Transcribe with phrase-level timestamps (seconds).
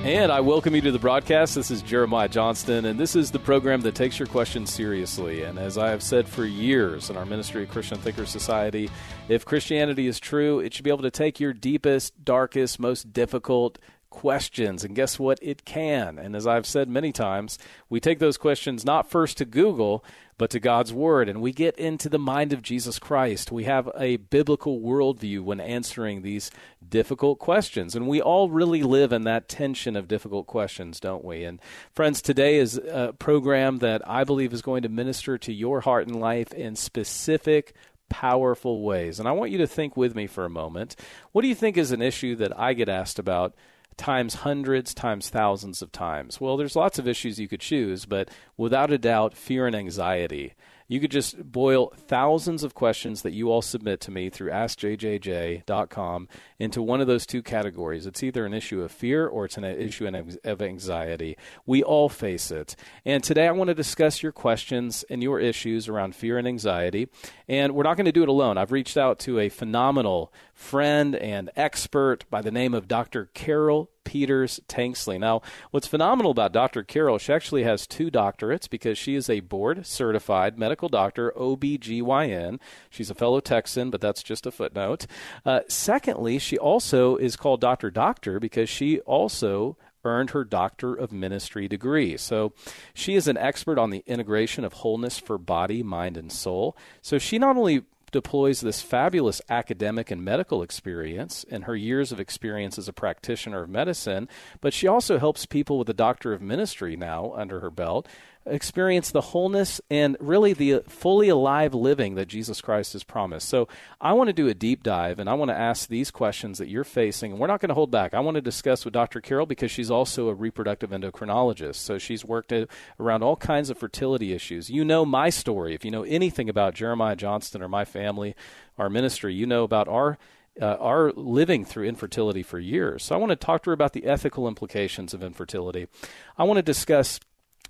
[0.04, 1.54] And I welcome you to the broadcast.
[1.54, 5.44] This is Jeremiah Johnston, and this is the program that takes your questions seriously.
[5.44, 8.90] And as I have said for years in our ministry of Christian Thinker Society,
[9.30, 13.78] if Christianity is true, it should be able to take your deepest, darkest, most difficult
[14.12, 14.84] questions.
[14.84, 15.40] And guess what?
[15.42, 16.20] It can.
[16.20, 17.58] And as I've said many times,
[17.90, 20.06] we take those questions not first to Google,
[20.38, 21.28] but to God's Word.
[21.28, 23.52] And we get into the mind of Jesus Christ.
[23.52, 26.52] We have a biblical worldview when answering these
[26.88, 27.96] difficult questions.
[27.96, 31.44] And we all really live in that tension of difficult questions, don't we?
[31.44, 31.60] And
[31.92, 36.08] friends, today is a program that I believe is going to minister to your heart
[36.08, 37.74] and life in specific
[38.10, 39.20] powerful ways.
[39.20, 40.98] And I want you to think with me for a moment.
[41.32, 43.56] What do you think is an issue that I get asked about
[44.02, 46.42] times hundreds, times thousands of times?
[46.42, 50.56] Well, there's lots of issues you could choose, but without a doubt, fear and anxiety.
[50.92, 56.28] You could just boil thousands of questions that you all submit to me through AskJJJ.com
[56.60, 58.06] into one of those two categories.
[58.06, 60.06] It's either an issue of fear or it's an issue
[60.44, 61.38] of anxiety.
[61.66, 62.76] We all face it.
[63.06, 67.08] And today I want to discuss your questions and your issues around fear and anxiety.
[67.48, 68.58] And we're not going to do it alone.
[68.58, 73.30] I've reached out to a phenomenal friend and expert by the name of Dr.
[73.34, 75.20] Carol Peters Tanksley.
[75.20, 76.84] Now, what's phenomenal about Dr.
[76.84, 82.60] Carol, she actually has two doctorates because she is a board certified medical doctor, OBGYN.
[82.90, 85.08] She's a fellow Texan, but that's just a footnote.
[85.46, 87.92] Uh, secondly, she also is called Dr.
[87.92, 92.18] Doctor because she also earned her Doctor of Ministry degree.
[92.18, 92.54] So
[92.94, 96.76] she is an expert on the integration of wholeness for body, mind, and soul.
[97.02, 102.20] So she not only deploys this fabulous academic and medical experience and her years of
[102.20, 104.28] experience as a practitioner of medicine,
[104.60, 108.08] but she also helps people with a doctor of ministry now under her belt
[108.46, 113.48] experience the wholeness and really the fully alive living that Jesus Christ has promised.
[113.48, 113.68] So
[114.00, 116.68] I want to do a deep dive and I want to ask these questions that
[116.68, 117.32] you're facing.
[117.32, 118.14] And we're not going to hold back.
[118.14, 119.22] I want to discuss with Dr.
[119.22, 121.76] Carol because she's also a reproductive endocrinologist.
[121.76, 122.54] So she's worked
[123.00, 124.70] around all kinds of fertility issues.
[124.70, 125.76] You know my story.
[125.76, 128.36] If you know anything about Jeremiah Johnston or my family,
[128.78, 130.18] our ministry, you know about our
[130.62, 133.04] uh, are living through infertility for years.
[133.04, 135.88] So I want to talk to her about the ethical implications of infertility.
[136.38, 137.20] I want to discuss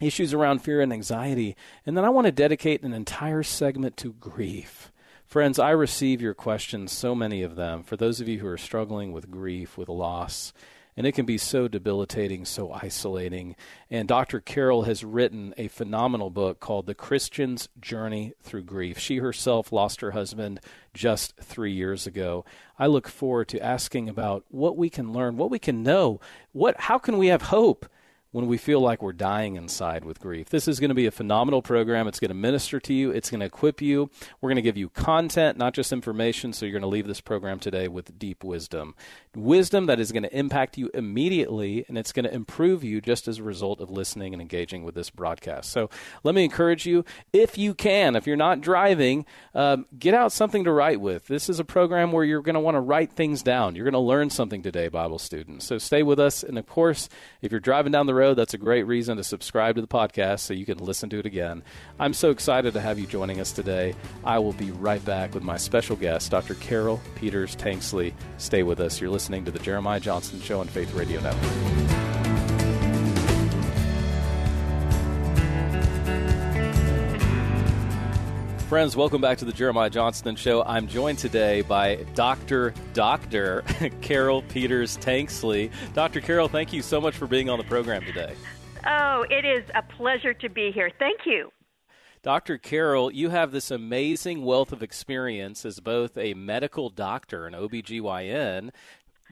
[0.02, 1.56] issues around fear and anxiety.
[1.86, 4.92] And then I want to dedicate an entire segment to grief.
[5.26, 8.58] Friends, I receive your questions, so many of them, for those of you who are
[8.58, 10.52] struggling with grief, with loss.
[10.98, 13.56] And it can be so debilitating, so isolating.
[13.90, 14.42] And Dr.
[14.42, 19.00] Carol has written a phenomenal book called The Christian's Journey Through Grief.
[19.00, 20.60] She herself lost her husband
[20.94, 22.44] just three years ago.
[22.78, 26.20] I look forward to asking about what we can learn, what we can know,
[26.52, 27.86] what how can we have hope
[28.32, 30.50] when we feel like we're dying inside with grief.
[30.50, 32.08] This is going to be a phenomenal program.
[32.08, 34.10] It's going to minister to you, it's going to equip you.
[34.40, 37.22] We're going to give you content, not just information, so you're going to leave this
[37.22, 38.96] program today with deep wisdom.
[39.36, 43.28] Wisdom that is going to impact you immediately, and it's going to improve you just
[43.28, 45.70] as a result of listening and engaging with this broadcast.
[45.70, 45.90] So
[46.24, 47.04] let me encourage you,
[47.34, 51.28] if you can, if you're not driving, um, get out something to write with.
[51.28, 53.76] This is a program where you're going to want to write things down.
[53.76, 55.66] You're going to learn something today, Bible students.
[55.66, 56.44] So stay with us.
[56.44, 57.10] And of course,
[57.42, 59.88] if you're driving down the road, road, that's a great reason to subscribe to the
[59.88, 61.64] podcast so you can listen to it again.
[62.00, 63.96] I'm so excited to have you joining us today.
[64.24, 66.54] I will be right back with my special guest, Dr.
[66.56, 68.14] Carol Peters Tanksley.
[68.38, 69.02] Stay with us.
[69.02, 72.21] You're listening to the Jeremiah Johnston Show on Faith Radio Network.
[78.72, 80.64] Friends, welcome back to the Jeremiah Johnston Show.
[80.64, 82.74] I'm joined today by Dr.
[82.94, 83.66] Dr.
[84.02, 85.70] Carol Peters Tanksley.
[85.94, 86.22] Dr.
[86.22, 88.34] Carol, thank you so much for being on the program today.
[88.88, 90.90] Oh, it is a pleasure to be here.
[91.00, 91.52] Thank you.
[92.24, 92.58] Dr.
[92.58, 98.70] Carol, you have this amazing wealth of experience as both a medical doctor, an OBGYN,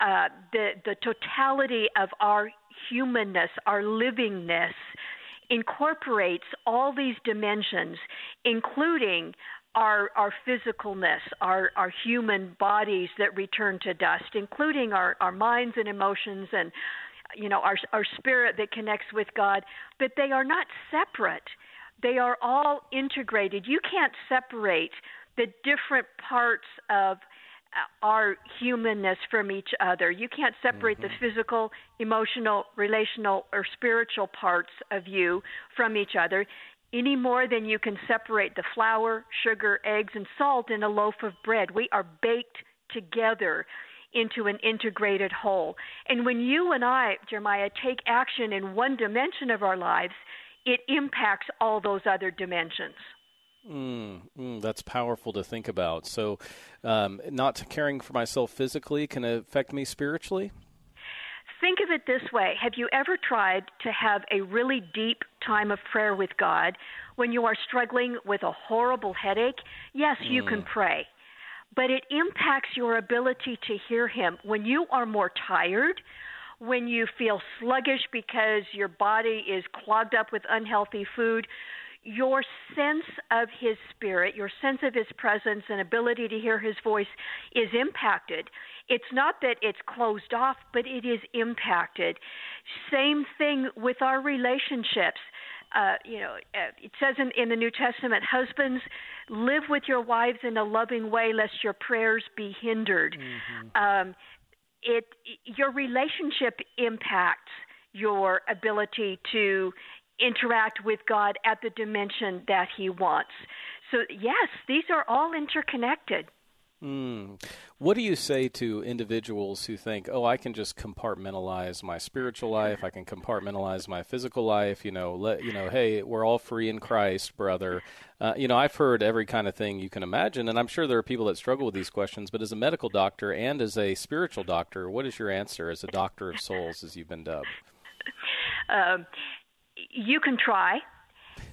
[0.00, 2.50] Uh, the, the totality of our
[2.88, 4.72] humanness, our livingness,
[5.50, 7.96] incorporates all these dimensions,
[8.44, 9.34] including
[9.74, 15.74] our our physicalness, our our human bodies that return to dust, including our, our minds
[15.76, 16.72] and emotions and
[17.36, 19.64] you know our our spirit that connects with God,
[19.98, 21.42] but they are not separate.
[22.02, 23.64] They are all integrated.
[23.66, 24.92] You can't separate
[25.36, 27.18] the different parts of
[27.72, 30.10] uh, our humanness from each other.
[30.10, 31.08] You can't separate mm-hmm.
[31.22, 35.42] the physical, emotional, relational, or spiritual parts of you
[35.76, 36.46] from each other
[36.92, 41.14] any more than you can separate the flour, sugar, eggs, and salt in a loaf
[41.22, 41.70] of bread.
[41.70, 42.56] We are baked
[42.92, 43.66] together
[44.14, 45.76] into an integrated whole.
[46.08, 50.14] And when you and I, Jeremiah, take action in one dimension of our lives,
[50.66, 52.94] it impacts all those other dimensions.
[53.68, 56.06] Mm, mm, that's powerful to think about.
[56.06, 56.38] So,
[56.82, 60.50] um, not caring for myself physically can affect me spiritually?
[61.60, 65.70] Think of it this way Have you ever tried to have a really deep time
[65.70, 66.78] of prayer with God
[67.16, 69.60] when you are struggling with a horrible headache?
[69.92, 70.30] Yes, mm.
[70.30, 70.66] you can mm.
[70.66, 71.06] pray
[71.74, 74.38] but it impacts your ability to hear Him.
[74.44, 76.00] When you are more tired,
[76.58, 81.46] when you feel sluggish because your body is clogged up with unhealthy food,
[82.02, 82.42] your
[82.74, 87.06] sense of His Spirit, your sense of His presence and ability to hear His voice
[87.54, 88.48] is impacted.
[88.88, 92.18] It's not that it's closed off, but it is impacted.
[92.90, 95.20] Same thing with our relationships
[95.74, 98.82] uh, you know, uh, it says in, in the New Testament, husbands,
[99.28, 103.16] live with your wives in a loving way, lest your prayers be hindered.
[103.16, 103.82] Mm-hmm.
[103.82, 104.14] Um,
[104.82, 105.04] it
[105.44, 107.52] your relationship impacts
[107.92, 109.72] your ability to
[110.20, 113.30] interact with God at the dimension that He wants.
[113.90, 116.26] So, yes, these are all interconnected.
[116.82, 117.42] Mm.
[117.76, 122.48] What do you say to individuals who think, "Oh, I can just compartmentalize my spiritual
[122.50, 122.82] life.
[122.82, 124.82] I can compartmentalize my physical life.
[124.82, 127.82] You know, let you know, hey, we're all free in Christ, brother."
[128.18, 130.86] Uh, you know, I've heard every kind of thing you can imagine, and I'm sure
[130.86, 132.30] there are people that struggle with these questions.
[132.30, 135.84] But as a medical doctor and as a spiritual doctor, what is your answer as
[135.84, 137.46] a doctor of souls, as you've been dubbed?
[138.68, 139.04] Um,
[139.90, 140.80] you can try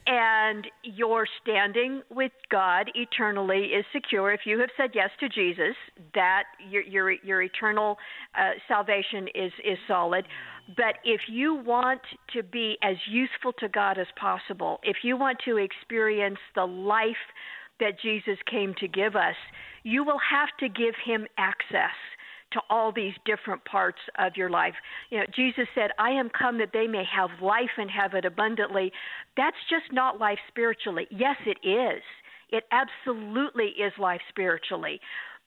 [0.08, 5.76] and your standing with God eternally is secure if you have said yes to Jesus.
[6.14, 7.98] That your your, your eternal
[8.38, 10.26] uh, salvation is is solid.
[10.76, 12.02] But if you want
[12.34, 17.16] to be as useful to God as possible, if you want to experience the life
[17.80, 19.36] that Jesus came to give us,
[19.84, 21.96] you will have to give Him access
[22.54, 24.74] to all these different parts of your life.
[25.10, 28.26] You know, Jesus said, I am come that they may have life and have it
[28.26, 28.92] abundantly.
[29.36, 31.08] That's just not life spiritually.
[31.12, 32.02] Yes, it is.
[32.50, 35.02] It absolutely is life spiritually.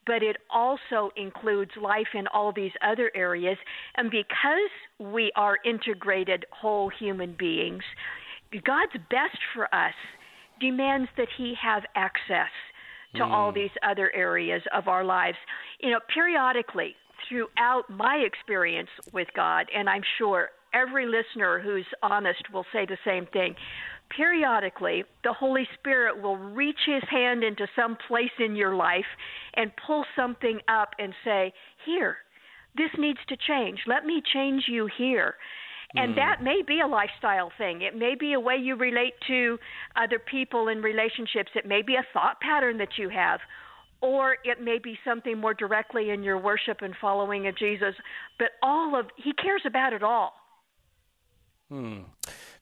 [0.05, 3.57] But it also includes life in all these other areas.
[3.95, 7.83] And because we are integrated whole human beings,
[8.51, 9.93] God's best for us
[10.59, 12.49] demands that He have access
[13.15, 13.31] to mm.
[13.31, 15.37] all these other areas of our lives.
[15.79, 16.95] You know, periodically
[17.27, 22.97] throughout my experience with God, and I'm sure every listener who's honest will say the
[23.05, 23.55] same thing.
[24.15, 29.05] Periodically, the Holy Spirit will reach his hand into some place in your life
[29.55, 31.53] and pull something up and say,
[31.85, 32.17] Here,
[32.75, 33.79] this needs to change.
[33.87, 35.35] Let me change you here.
[35.95, 36.15] And mm.
[36.17, 37.81] that may be a lifestyle thing.
[37.81, 39.57] It may be a way you relate to
[39.95, 41.51] other people in relationships.
[41.55, 43.39] It may be a thought pattern that you have.
[44.01, 47.93] Or it may be something more directly in your worship and following of Jesus.
[48.39, 50.33] But all of, He cares about it all.
[51.69, 51.99] Hmm.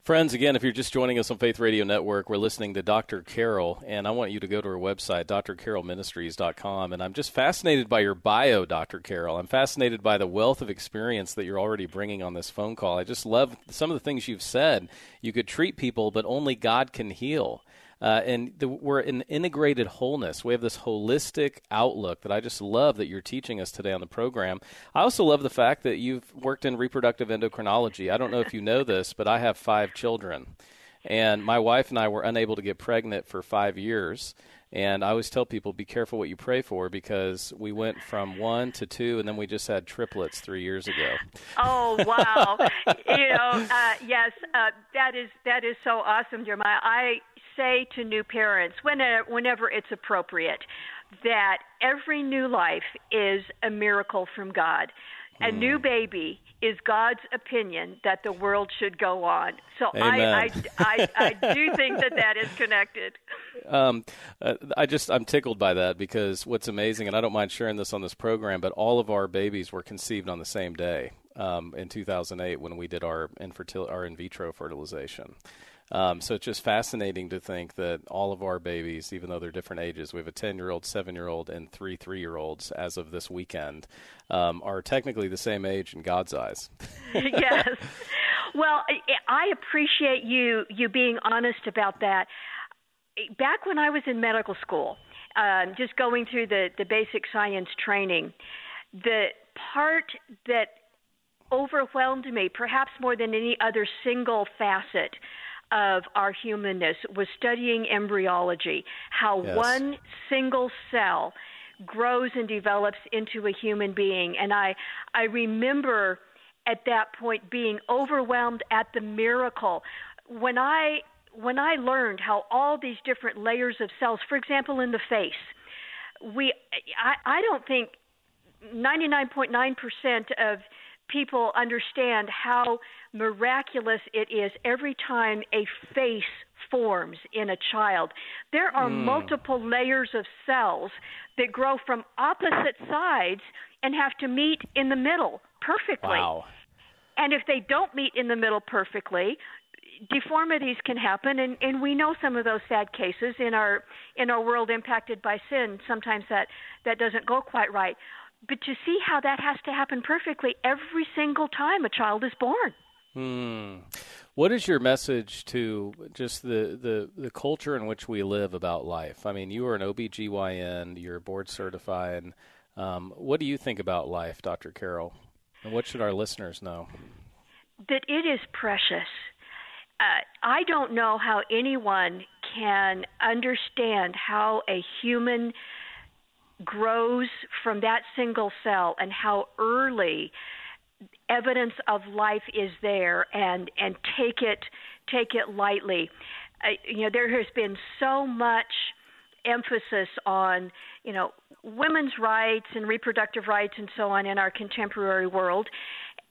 [0.10, 3.22] Friends, again, if you're just joining us on Faith Radio Network, we're listening to Dr.
[3.22, 6.94] Carol, and I want you to go to her website, drcarolministries.com.
[6.94, 9.02] And I'm just fascinated by your bio, Dr.
[9.02, 9.38] Carol.
[9.38, 12.98] I'm fascinated by the wealth of experience that you're already bringing on this phone call.
[12.98, 14.90] I just love some of the things you've said.
[15.22, 17.64] You could treat people, but only God can heal.
[18.02, 20.44] Uh, and the, we're an integrated wholeness.
[20.46, 24.00] We have this holistic outlook that I just love that you're teaching us today on
[24.00, 24.60] the program.
[24.96, 28.12] I also love the fact that you've worked in reproductive endocrinology.
[28.12, 30.56] I don't know if you know this, but I have five children.
[31.04, 34.36] And my wife and I were unable to get pregnant for five years.
[34.72, 38.38] And I always tell people, be careful what you pray for because we went from
[38.38, 41.16] one to two, and then we just had triplets three years ago.
[41.58, 42.56] Oh wow!
[43.18, 46.78] you know, uh, yes, uh, that is that is so awesome, Jeremiah.
[46.84, 47.16] I
[47.60, 50.62] say to new parents whenever, whenever it's appropriate
[51.24, 54.92] that every new life is a miracle from God.
[55.42, 55.58] A mm.
[55.58, 59.54] new baby is God's opinion that the world should go on.
[59.80, 63.14] So I, I, I, I, do think that that is connected.
[63.68, 64.04] Um,
[64.42, 67.76] uh, I just I'm tickled by that because what's amazing, and I don't mind sharing
[67.76, 71.12] this on this program, but all of our babies were conceived on the same day
[71.36, 75.36] um, in 2008 when we did our infertil- our in vitro fertilization.
[75.92, 79.52] Um, so it's just fascinating to think that all of our babies, even though they're
[79.52, 82.38] different ages, we have a 10 year old, 7 year old, and three 3 year
[82.38, 83.88] olds as of this weekend,
[84.30, 86.70] um, are technically the same age in God's eyes.
[87.14, 87.68] yes.
[88.54, 88.84] Well,
[89.28, 92.26] I appreciate you, you being honest about that.
[93.38, 94.98] Back when I was in medical school,
[95.36, 98.34] uh, just going through the, the basic science training,
[98.94, 99.28] the
[99.74, 100.06] part
[100.48, 100.68] that
[101.52, 105.16] overwhelmed me, perhaps more than any other single facet,
[105.72, 109.56] of our humanness was studying embryology, how yes.
[109.56, 109.96] one
[110.30, 111.34] single cell
[111.86, 114.36] grows and develops into a human being.
[114.40, 114.76] And I,
[115.14, 116.20] I remember
[116.68, 119.84] at that point being overwhelmed at the miracle.
[120.28, 121.00] When I
[121.34, 125.32] when I learned how all these different layers of cells, for example, in the face,
[126.36, 126.54] we
[127.04, 127.90] I, I don't think
[128.74, 129.74] 99.9%
[130.38, 130.60] of
[131.10, 132.80] people understand how
[133.14, 136.24] miraculous it is every time a face
[136.72, 138.12] forms in a child.
[138.52, 139.04] There are mm.
[139.04, 140.92] multiple layers of cells
[141.38, 143.42] that grow from opposite sides
[143.84, 146.10] and have to meet in the middle perfectly.
[146.10, 146.46] Wow.
[147.18, 149.38] And if they don't meet in the middle perfectly,
[150.10, 153.84] deformities can happen and, and we know some of those sad cases in our
[154.16, 156.48] in our world impacted by sin sometimes that
[156.86, 157.98] that doesn't go quite right
[158.48, 162.32] but to see how that has to happen perfectly every single time a child is
[162.40, 162.74] born
[163.14, 163.78] Hmm.
[164.36, 168.86] What is your message to just the, the, the culture in which we live about
[168.86, 169.26] life?
[169.26, 172.34] I mean, you are an OBGYN, you're board certified.
[172.78, 174.72] Um, what do you think about life, Dr.
[174.72, 175.14] Carol?
[175.64, 176.88] And what should our listeners know?
[177.90, 179.10] That it is precious.
[180.00, 182.24] uh, I don't know how anyone
[182.56, 185.52] can understand how a human
[186.64, 187.28] grows
[187.64, 190.32] from that single cell and how early
[191.30, 194.60] evidence of life is there and and take it
[195.10, 196.10] take it lightly.
[196.64, 198.66] Uh, you know there has been so much
[199.46, 200.72] emphasis on
[201.04, 201.32] you know
[201.64, 205.68] women's rights and reproductive rights and so on in our contemporary world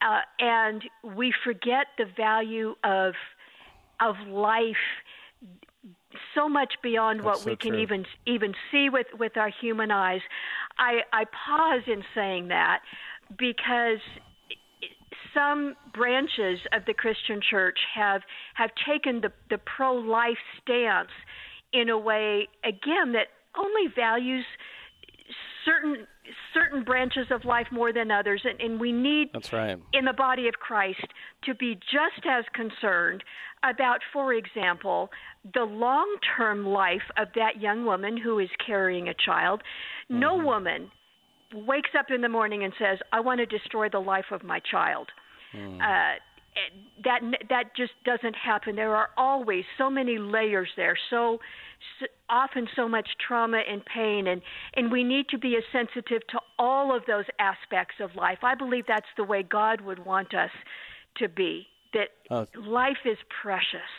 [0.02, 0.82] uh, and
[1.16, 3.14] we forget the value of
[4.00, 4.76] of life
[6.35, 7.81] so much beyond That's what so we can true.
[7.81, 10.21] even even see with with our human eyes.
[10.79, 12.81] I I pause in saying that
[13.38, 14.00] because
[15.35, 18.23] some branches of the Christian church have
[18.55, 21.11] have taken the the pro life stance
[21.73, 24.45] in a way again that only values
[25.68, 26.06] certain
[26.54, 29.78] certain branches of life more than others and, and we need That's right.
[29.92, 31.06] in the body of Christ
[31.44, 33.22] to be just as concerned
[33.62, 35.10] about, for example,
[35.54, 39.62] the long term life of that young woman who is carrying a child.
[40.08, 40.90] No woman
[41.54, 44.60] wakes up in the morning and says, I want to destroy the life of my
[44.70, 45.08] child.
[45.54, 46.14] Uh,
[46.57, 46.61] Eh,
[47.05, 48.76] that that just doesn't happen.
[48.76, 51.38] There are always so many layers there, so,
[52.00, 54.43] so often so much trauma and pain, and
[54.75, 58.38] and we need to be as sensitive to all of those aspects of life.
[58.43, 60.50] I believe that's the way God would want us
[61.19, 61.67] to be.
[61.93, 62.47] That Oh.
[62.55, 63.90] life is precious.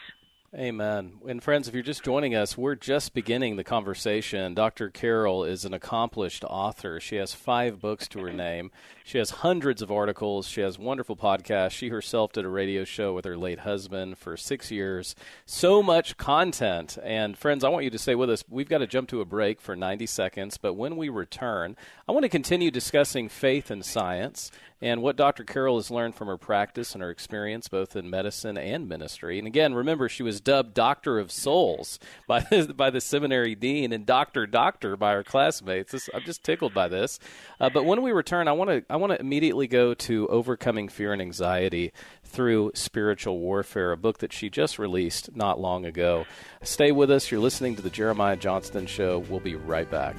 [0.56, 1.20] Amen.
[1.27, 4.56] And friends, if you're just joining us, we're just beginning the conversation.
[4.56, 4.89] Dr.
[4.89, 7.00] Carol is an accomplished author.
[7.00, 8.72] She has five books to her name.
[9.03, 10.48] She has hundreds of articles.
[10.48, 11.74] She has wonderful podcasts.
[11.74, 15.15] She herself did a radio show with her late husband for six years.
[15.46, 16.98] So much content.
[17.03, 18.44] And friends, I want you to stay with us.
[18.50, 20.58] We've got to jump to a break for 90 seconds.
[20.58, 21.77] But when we return,
[22.08, 24.50] I want to continue discussing faith and science
[24.82, 25.44] and what Dr.
[25.44, 29.38] Carol has learned from her practice and her experience both in medicine and ministry.
[29.38, 33.91] And again, remember, she was dubbed Doctor of Souls by the, by the seminary dean
[33.93, 35.91] and Doctor Doctor by her classmates.
[35.91, 37.19] This, I'm just tickled by this.
[37.60, 40.89] Uh, but when we return, I want to I want to immediately go to overcoming
[40.89, 41.91] fear and anxiety
[42.24, 46.25] through spiritual warfare, a book that she just released not long ago.
[46.62, 47.31] Stay with us.
[47.31, 49.19] You're listening to the Jeremiah Johnston Show.
[49.19, 50.15] We'll be right back.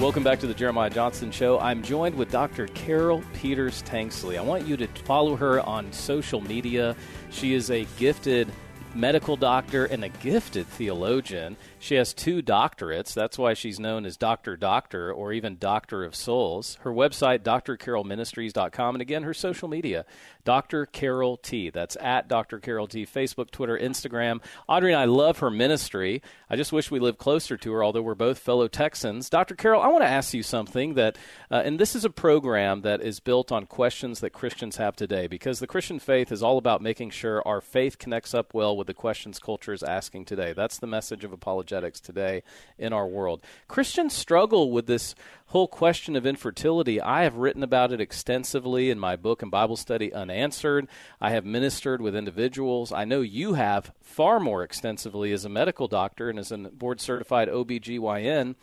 [0.00, 1.58] Welcome back to the Jeremiah Johnston Show.
[1.60, 2.68] I'm joined with Dr.
[2.68, 4.38] Carol Peters Tanksley.
[4.38, 6.96] I want you to follow her on social media.
[7.28, 8.50] She is a gifted
[8.94, 11.58] medical doctor and a gifted theologian.
[11.78, 13.12] She has two doctorates.
[13.12, 14.56] That's why she's known as Dr.
[14.56, 16.78] Doctor or even Doctor of Souls.
[16.80, 18.94] Her website, drcarolministries.com.
[18.94, 20.06] And again, her social media,
[20.44, 20.86] Dr.
[20.86, 21.70] Carol T.
[21.70, 22.58] That's at Dr.
[22.58, 23.06] Carol T.
[23.06, 24.40] Facebook, Twitter, Instagram.
[24.68, 26.22] Audrey and I love her ministry.
[26.48, 29.30] I just wish we lived closer to her, although we're both fellow Texans.
[29.30, 29.54] Dr.
[29.54, 31.18] Carol, I want to ask you something that,
[31.50, 35.26] uh, and this is a program that is built on questions that Christians have today
[35.26, 38.86] because the Christian faith is all about making sure our faith connects up well with
[38.86, 40.52] the questions culture is asking today.
[40.52, 42.42] That's the message of apologetics today
[42.78, 43.42] in our world.
[43.68, 45.14] Christians struggle with this
[45.50, 47.00] whole question of infertility.
[47.00, 50.86] I have written about it extensively in my book and Bible study, Unanswered.
[51.20, 52.92] I have ministered with individuals.
[52.92, 57.00] I know you have far more extensively as a medical doctor and as a board
[57.00, 58.54] certified OBGYN.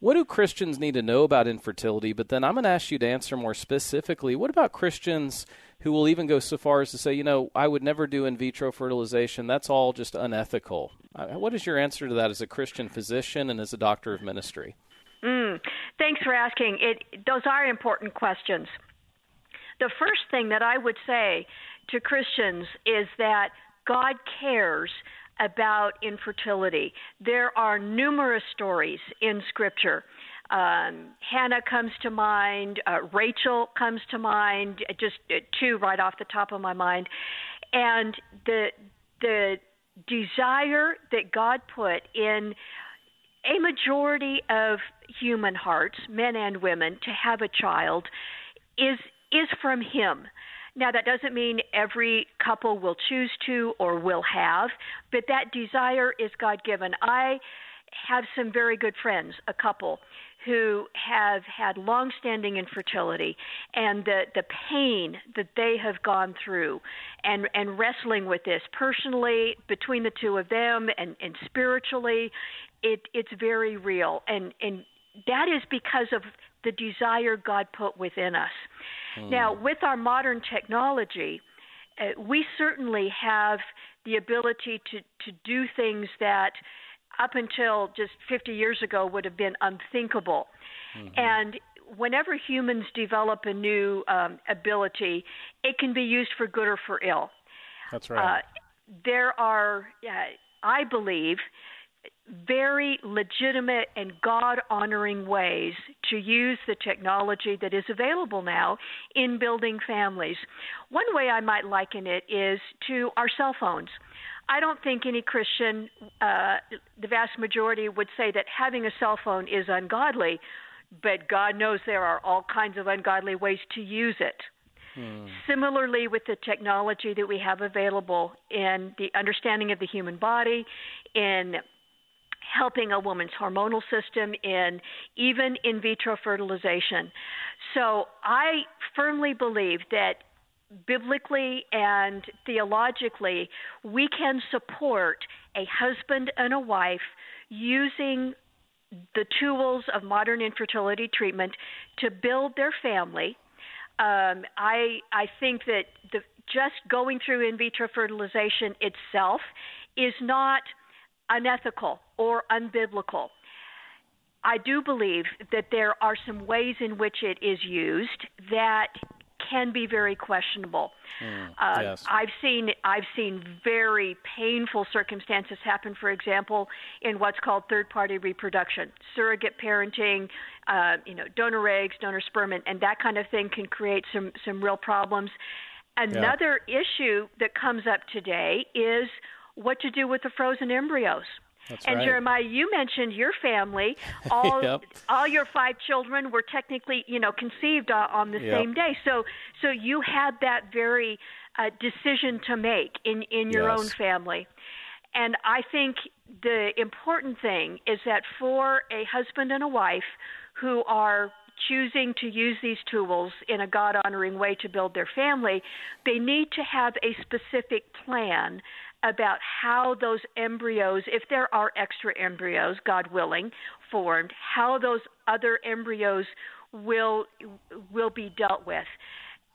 [0.00, 2.14] What do Christians need to know about infertility?
[2.14, 4.34] But then I'm going to ask you to answer more specifically.
[4.34, 5.44] What about Christians
[5.80, 8.24] who will even go so far as to say, you know, I would never do
[8.24, 9.46] in vitro fertilization.
[9.46, 10.92] That's all just unethical.
[11.14, 14.14] Uh, What is your answer to that as a Christian physician and as a doctor
[14.14, 14.76] of ministry?
[15.24, 15.60] Mm,
[15.98, 16.78] thanks for asking.
[16.80, 18.66] It, those are important questions.
[19.78, 21.46] The first thing that I would say
[21.90, 23.50] to Christians is that
[23.86, 24.90] God cares
[25.40, 26.92] about infertility.
[27.24, 30.04] There are numerous stories in Scripture.
[30.50, 35.98] Um, Hannah comes to mind, uh, Rachel comes to mind, uh, just uh, two right
[35.98, 37.08] off the top of my mind,
[37.72, 38.66] and the
[39.22, 39.56] the
[40.06, 42.54] desire that God put in
[43.44, 44.78] a majority of
[45.20, 48.06] human hearts, men and women, to have a child
[48.78, 48.98] is
[49.32, 50.24] is from him.
[50.74, 54.70] Now that doesn't mean every couple will choose to or will have,
[55.10, 56.92] but that desire is God given.
[57.02, 57.38] I
[58.08, 59.98] have some very good friends, a couple
[60.44, 63.36] who have had long-standing infertility
[63.74, 66.80] and the the pain that they have gone through
[67.22, 72.30] and and wrestling with this personally between the two of them and and spiritually
[72.82, 74.84] it it's very real and and
[75.26, 76.22] that is because of
[76.64, 78.50] the desire God put within us.
[79.28, 81.42] Now, with our modern technology,
[82.00, 83.58] uh, we certainly have
[84.06, 86.52] the ability to to do things that
[87.18, 90.46] up until just 50 years ago would have been unthinkable.
[90.96, 91.08] Mm-hmm.
[91.16, 91.60] And
[91.96, 95.24] whenever humans develop a new um, ability,
[95.62, 97.30] it can be used for good or for ill.
[97.90, 98.38] That's right.
[98.38, 98.42] Uh,
[99.04, 101.36] there are, uh, I believe,
[102.46, 105.74] very legitimate and God honoring ways
[106.10, 108.78] to use the technology that is available now
[109.14, 110.36] in building families.
[110.90, 113.88] One way I might liken it is to our cell phones.
[114.48, 115.88] I don't think any Christian,
[116.20, 116.56] uh,
[117.00, 120.40] the vast majority, would say that having a cell phone is ungodly,
[121.02, 124.36] but God knows there are all kinds of ungodly ways to use it.
[124.94, 125.26] Hmm.
[125.48, 130.66] Similarly, with the technology that we have available in the understanding of the human body,
[131.14, 131.54] in
[132.58, 134.80] helping a woman's hormonal system, in
[135.16, 137.10] even in vitro fertilization.
[137.74, 138.62] So I
[138.94, 140.14] firmly believe that
[140.86, 143.48] biblically and theologically,
[143.84, 145.18] we can support
[145.56, 147.00] a husband and a wife
[147.48, 148.34] using
[149.14, 151.52] the tools of modern infertility treatment
[151.98, 153.36] to build their family.
[153.98, 159.40] Um, I I think that the, just going through in vitro fertilization itself
[159.96, 160.62] is not
[161.28, 163.28] unethical or unbiblical.
[164.44, 168.88] I do believe that there are some ways in which it is used that
[169.50, 170.92] can be very questionable.
[171.22, 172.04] Mm, uh, yes.
[172.08, 175.96] I've seen I've seen very painful circumstances happen.
[176.00, 176.68] For example,
[177.02, 180.28] in what's called third-party reproduction, surrogate parenting,
[180.68, 184.04] uh, you know, donor eggs, donor sperm, and, and that kind of thing can create
[184.12, 185.30] some some real problems.
[185.96, 186.80] Another yeah.
[186.80, 189.08] issue that comes up today is
[189.54, 191.24] what to do with the frozen embryos.
[191.68, 192.04] That's and right.
[192.04, 193.96] Jeremiah, you mentioned your family.
[194.30, 194.82] All yep.
[195.08, 198.58] all your five children were technically, you know, conceived uh, on the yep.
[198.58, 198.96] same day.
[199.04, 199.24] So
[199.60, 201.18] so you had that very
[201.58, 203.80] uh, decision to make in in your yes.
[203.80, 204.46] own family.
[205.14, 205.96] And I think
[206.42, 210.02] the important thing is that for a husband and a wife
[210.54, 211.32] who are
[211.68, 215.62] choosing to use these tools in a God honoring way to build their family,
[216.06, 218.62] they need to have a specific plan
[219.02, 223.50] about how those embryos, if there are extra embryos, God willing,
[223.90, 226.24] formed, how those other embryos
[226.72, 227.24] will
[227.92, 228.86] will be dealt with.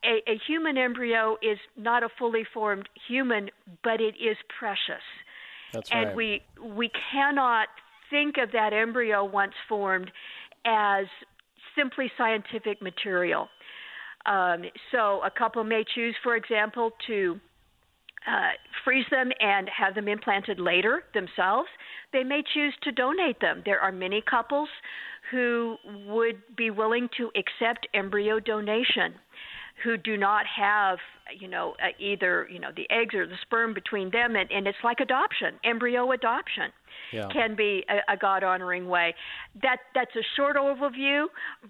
[0.03, 3.49] A, a human embryo is not a fully formed human,
[3.83, 5.03] but it is precious.
[5.73, 6.15] That's and right.
[6.15, 7.67] we we cannot
[8.09, 10.11] think of that embryo once formed
[10.65, 11.05] as
[11.75, 13.47] simply scientific material.
[14.25, 17.39] Um, so a couple may choose, for example, to
[18.25, 18.51] uh,
[18.83, 21.69] freeze them and have them implanted later themselves.
[22.13, 23.61] They may choose to donate them.
[23.65, 24.69] There are many couples
[25.31, 25.77] who
[26.07, 29.13] would be willing to accept embryo donation
[29.83, 30.97] who do not have
[31.37, 34.67] you know uh, either you know the eggs or the sperm between them and, and
[34.67, 36.71] it's like adoption embryo adoption
[37.11, 37.27] yeah.
[37.31, 39.13] can be a, a god honoring way
[39.61, 41.25] that that's a short overview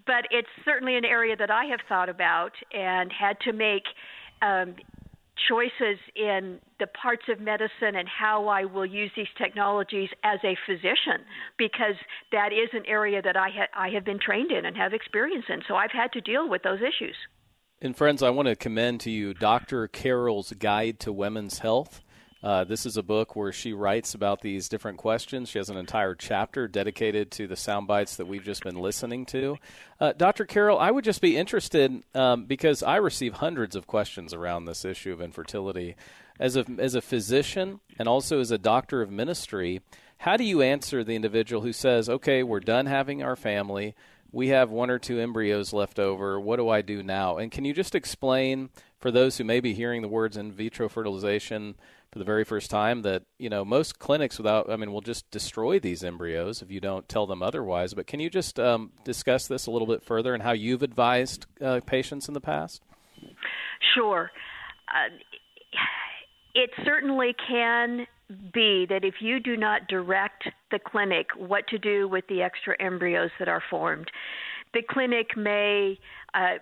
[0.05, 3.83] but it's certainly an area that i have thought about and had to make
[4.41, 4.75] um,
[5.49, 10.55] choices in the parts of medicine and how I will use these technologies as a
[10.65, 11.25] physician
[11.57, 11.95] because
[12.31, 15.45] that is an area that I, ha- I have been trained in and have experience
[15.49, 15.61] in.
[15.67, 17.15] So I've had to deal with those issues.
[17.81, 19.87] And friends, I want to commend to you Dr.
[19.87, 22.01] Carol's Guide to Women's Health.
[22.47, 25.49] Uh, this is a book where she writes about these different questions.
[25.49, 29.25] She has an entire chapter dedicated to the sound bites that we've just been listening
[29.25, 29.57] to.
[29.99, 30.45] Uh, Dr.
[30.45, 34.85] Carol, I would just be interested um, because I receive hundreds of questions around this
[34.85, 35.97] issue of infertility.
[36.39, 39.81] As a, as a physician and also as a doctor of ministry,
[40.19, 43.93] how do you answer the individual who says, okay, we're done having our family,
[44.31, 47.39] we have one or two embryos left over, what do I do now?
[47.39, 48.69] And can you just explain
[49.01, 51.75] for those who may be hearing the words in vitro fertilization?
[52.17, 55.29] For the very first time that you know most clinics without I mean will just
[55.29, 57.93] destroy these embryos if you don't tell them otherwise.
[57.93, 61.45] But can you just um, discuss this a little bit further and how you've advised
[61.61, 62.81] uh, patients in the past?
[63.93, 64.31] Sure.
[64.87, 65.13] Uh,
[66.55, 68.07] it certainly can
[68.51, 72.75] be that if you do not direct the clinic what to do with the extra
[72.79, 74.09] embryos that are formed,
[74.73, 75.99] the clinic may
[76.33, 76.55] uh,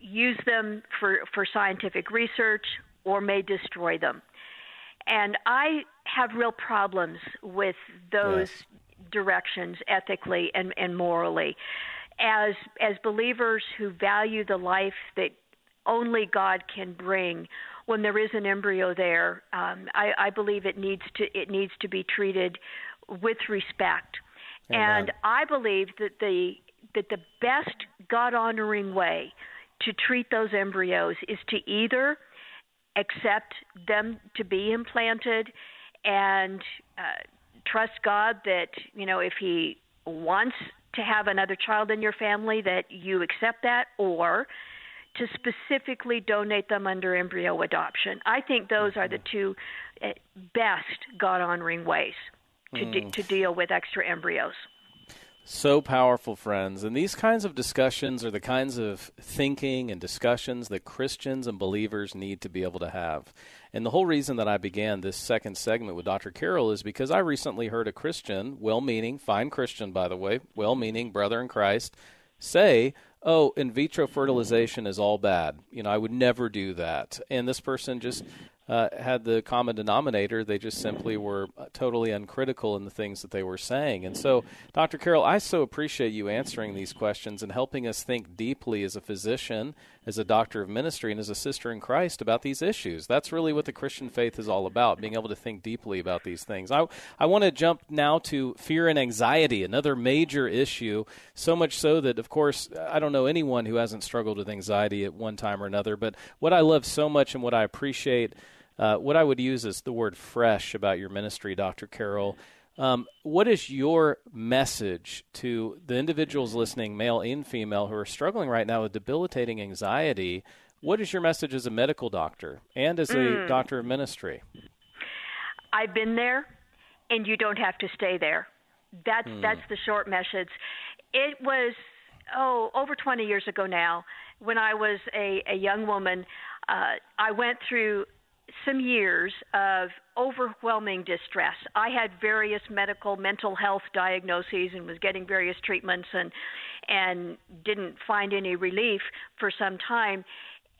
[0.00, 2.66] use them for, for scientific research
[3.04, 4.22] or may destroy them.
[5.06, 7.76] And I have real problems with
[8.12, 8.64] those yes.
[9.12, 11.56] directions ethically and, and morally.
[12.20, 15.30] As as believers who value the life that
[15.86, 17.48] only God can bring,
[17.86, 21.72] when there is an embryo there, um, I, I believe it needs to it needs
[21.80, 22.58] to be treated
[23.08, 24.16] with respect.
[24.70, 24.80] Amen.
[24.80, 26.52] And I believe that the
[26.94, 27.76] that the best
[28.08, 29.32] God honoring way
[29.82, 32.16] to treat those embryos is to either
[32.96, 33.54] accept
[33.86, 35.52] them to be implanted
[36.04, 36.60] and
[36.98, 37.22] uh,
[37.66, 40.56] trust God that, you know, if He wants
[40.94, 44.46] to have another child in your family, that you accept that, or
[45.16, 48.20] to specifically donate them under embryo adoption.
[48.26, 49.36] I think those are the mm-hmm.
[49.36, 49.56] two
[50.02, 50.12] eh,
[50.54, 52.14] best God honoring ways
[52.74, 52.92] to, mm.
[52.92, 54.54] de- to deal with extra embryos.
[55.46, 56.84] So powerful, friends.
[56.84, 61.58] And these kinds of discussions are the kinds of thinking and discussions that Christians and
[61.58, 63.30] believers need to be able to have.
[63.70, 66.30] And the whole reason that I began this second segment with Dr.
[66.30, 70.40] Carol is because I recently heard a Christian, well meaning, fine Christian, by the way,
[70.54, 71.94] well meaning brother in Christ,
[72.38, 75.58] say, Oh, in vitro fertilization is all bad.
[75.70, 77.20] You know, I would never do that.
[77.30, 78.24] And this person just
[78.68, 80.42] uh, had the common denominator.
[80.42, 84.06] They just simply were uh, totally uncritical in the things that they were saying.
[84.06, 84.96] And so, Dr.
[84.96, 89.02] Carol, I so appreciate you answering these questions and helping us think deeply as a
[89.02, 89.74] physician,
[90.06, 93.06] as a doctor of ministry, and as a sister in Christ about these issues.
[93.06, 96.24] That's really what the Christian faith is all about, being able to think deeply about
[96.24, 96.70] these things.
[96.70, 96.86] I,
[97.18, 102.00] I want to jump now to fear and anxiety, another major issue, so much so
[102.00, 105.62] that, of course, I don't know anyone who hasn't struggled with anxiety at one time
[105.62, 105.98] or another.
[105.98, 108.32] But what I love so much and what I appreciate
[108.78, 111.86] uh, what I would use is the word fresh about your ministry, Dr.
[111.86, 112.36] Carol.
[112.76, 118.48] Um, what is your message to the individuals listening, male and female, who are struggling
[118.48, 120.42] right now with debilitating anxiety?
[120.80, 123.48] What is your message as a medical doctor and as a mm.
[123.48, 124.42] doctor of ministry?
[125.72, 126.46] I've been there,
[127.10, 128.48] and you don't have to stay there.
[129.06, 129.40] That's mm.
[129.40, 130.48] that's the short message.
[131.12, 131.74] It was
[132.36, 134.04] oh over 20 years ago now
[134.40, 136.26] when I was a, a young woman.
[136.68, 138.06] Uh, I went through
[138.64, 141.54] some years of overwhelming distress.
[141.74, 146.32] I had various medical mental health diagnoses and was getting various treatments and
[146.88, 149.00] and didn't find any relief
[149.38, 150.24] for some time.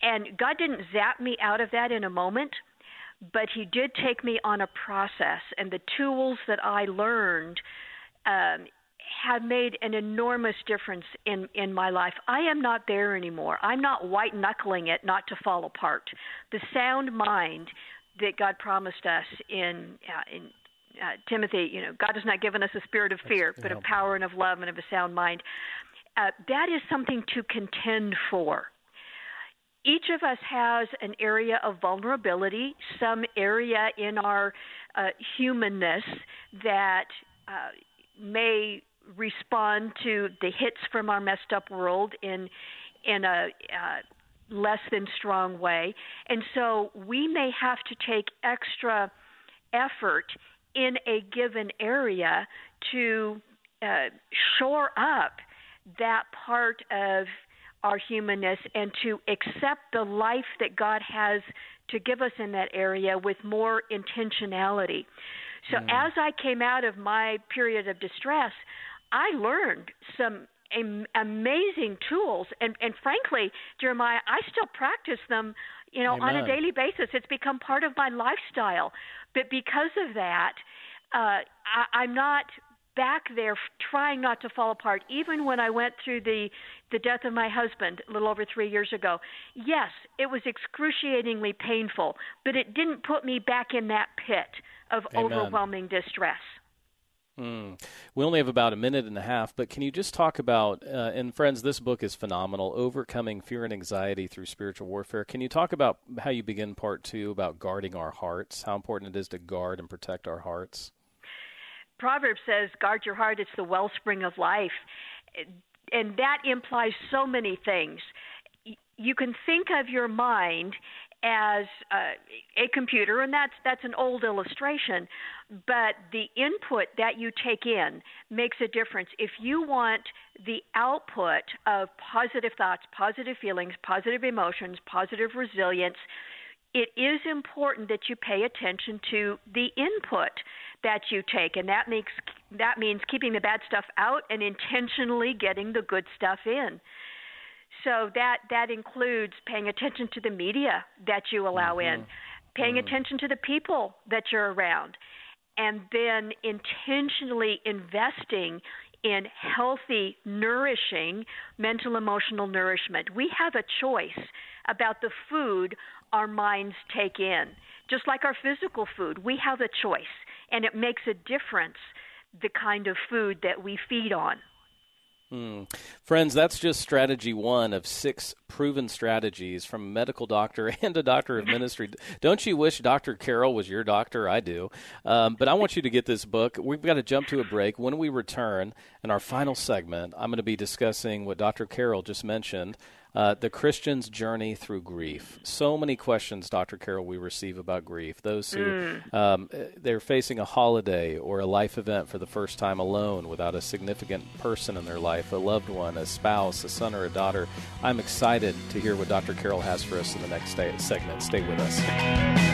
[0.03, 2.51] And God didn't zap me out of that in a moment,
[3.33, 7.61] but he did take me on a process and the tools that I learned
[8.27, 8.67] um,
[9.27, 12.15] have made an enormous difference in in my life.
[12.29, 13.59] I am not there anymore.
[13.63, 16.03] I'm not white knuckling it not to fall apart.
[16.53, 17.69] The sound mind
[18.21, 20.43] that God promised us in uh, in
[21.03, 23.71] uh, Timothy, you know, God has not given us a spirit of fear, That's, but
[23.73, 23.79] yeah.
[23.79, 25.43] of power and of love and of a sound mind.
[26.17, 28.67] Uh, that is something to contend for.
[29.85, 34.55] Each of us has an area of vulnerability, some area in our
[34.95, 36.05] uh, humanness
[36.63, 37.05] that
[37.49, 37.71] uh,
[38.23, 38.83] may
[39.17, 42.49] respond to the hits from our messed up world in
[43.07, 45.95] in a uh, less than strong way,
[46.29, 49.11] and so we may have to take extra
[49.73, 50.27] effort
[50.75, 52.47] in a given area
[52.93, 53.41] to
[53.83, 54.09] uh,
[54.59, 55.33] shore up
[55.99, 57.27] that part of
[57.83, 61.43] our humanness and to accept the life that God has
[61.91, 65.05] to give us in that area with more intentionality.
[65.71, 65.85] So mm.
[65.91, 68.53] as I came out of my period of distress,
[69.15, 75.55] I learned some am- amazing tools, and and frankly, Jeremiah, I still practice them.
[75.93, 76.37] You know, Amen.
[76.37, 77.09] on a daily basis.
[77.15, 78.93] It's become part of my lifestyle.
[79.33, 80.55] But because of that,
[81.15, 82.47] uh, I, I'm not
[82.97, 83.57] back there
[83.91, 86.49] trying not to fall apart even when i went through the
[86.93, 89.19] the death of my husband a little over 3 years ago
[89.57, 95.03] yes it was excruciatingly painful but it didn't put me back in that pit of
[95.13, 95.25] Amen.
[95.25, 96.39] overwhelming distress
[97.39, 97.81] Mm.
[98.15, 100.85] We only have about a minute and a half, but can you just talk about,
[100.87, 105.25] uh, and friends, this book is phenomenal, Overcoming Fear and Anxiety Through Spiritual Warfare.
[105.25, 109.17] Can you talk about how you begin part two about guarding our hearts, how important
[109.17, 110.93] it is to guard and protect our hearts?
[111.99, 114.73] Proverbs says, guard your heart, it's the wellspring of life.
[115.93, 118.01] And that implies so many things.
[118.97, 120.75] You can think of your mind
[121.25, 125.09] as uh, a computer, and that's that's an old illustration.
[125.67, 129.09] But the input that you take in makes a difference.
[129.19, 130.03] If you want
[130.45, 135.97] the output of positive thoughts, positive feelings, positive emotions, positive resilience,
[136.75, 140.33] it is important that you pay attention to the input
[140.83, 142.13] that you take, and that makes
[142.59, 146.81] that means keeping the bad stuff out and intentionally getting the good stuff in.
[147.83, 152.03] So that that includes paying attention to the media that you allow mm-hmm.
[152.03, 152.07] in,
[152.55, 152.87] paying mm-hmm.
[152.87, 154.97] attention to the people that you're around,
[155.59, 158.61] and then intentionally investing
[159.03, 159.25] in
[159.57, 161.25] healthy, nourishing
[161.59, 163.15] mental emotional nourishment.
[163.15, 164.27] We have a choice
[164.69, 165.77] about the food
[166.13, 167.45] our minds take in.
[167.91, 170.03] Just like our physical food, we have a choice,
[170.51, 171.77] and it makes a difference
[172.41, 174.37] the kind of food that we feed on.
[175.35, 175.69] Mm.
[176.05, 181.03] Friends, that's just strategy one of six proven strategies from a medical doctor and a
[181.03, 181.91] doctor of ministry.
[182.21, 183.15] Don't you wish Dr.
[183.15, 184.29] Carol was your doctor?
[184.29, 184.71] I do.
[185.05, 186.57] Um, but I want you to get this book.
[186.63, 187.81] We've got to jump to a break.
[187.81, 191.67] When we return, in our final segment, I'm going to be discussing what Dr.
[191.67, 192.77] Carol just mentioned
[193.15, 195.39] uh, the Christian's journey through grief.
[195.43, 196.77] So many questions, Dr.
[196.77, 198.21] Carol, we receive about grief.
[198.23, 199.15] Those who mm.
[199.15, 203.55] um, they're facing a holiday or a life event for the first time alone without
[203.55, 207.11] a significant person in their life, a loved one, a spouse, a son, or a
[207.11, 207.49] daughter.
[207.83, 209.35] I'm excited to hear what Dr.
[209.35, 211.23] Carol has for us in the next segment.
[211.23, 212.54] Stay with us.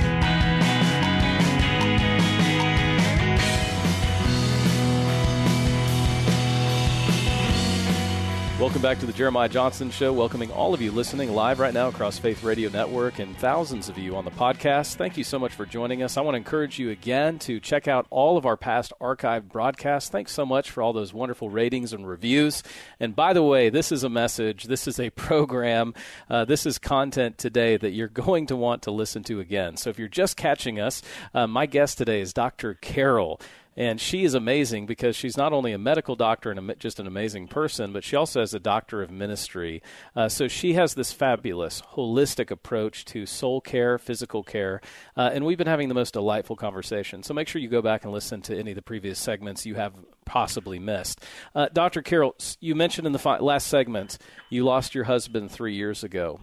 [8.61, 10.13] Welcome back to the Jeremiah Johnston Show.
[10.13, 13.97] Welcoming all of you listening live right now across Faith Radio Network and thousands of
[13.97, 14.97] you on the podcast.
[14.97, 16.19] Thank you so much for joining us.
[16.19, 20.11] I want to encourage you again to check out all of our past archived broadcasts.
[20.11, 22.63] Thanks so much for all those wonderful ratings and reviews.
[23.01, 25.95] And by the way, this is a message, this is a program,
[26.29, 29.79] uh, this is content today that you're going to want to listen to again.
[29.79, 31.01] So if you're just catching us,
[31.33, 32.75] uh, my guest today is Dr.
[32.75, 33.41] Carol.
[33.77, 37.07] And she is amazing because she's not only a medical doctor and a, just an
[37.07, 39.83] amazing person, but she also has a doctor of ministry.
[40.15, 44.81] Uh, so she has this fabulous, holistic approach to soul care, physical care.
[45.17, 47.23] Uh, and we've been having the most delightful conversation.
[47.23, 49.77] So make sure you go back and listen to any of the previous segments you
[49.77, 51.25] have possibly missed.
[51.55, 52.03] Uh, Dr.
[52.03, 56.41] Carol, you mentioned in the fi- last segment you lost your husband three years ago.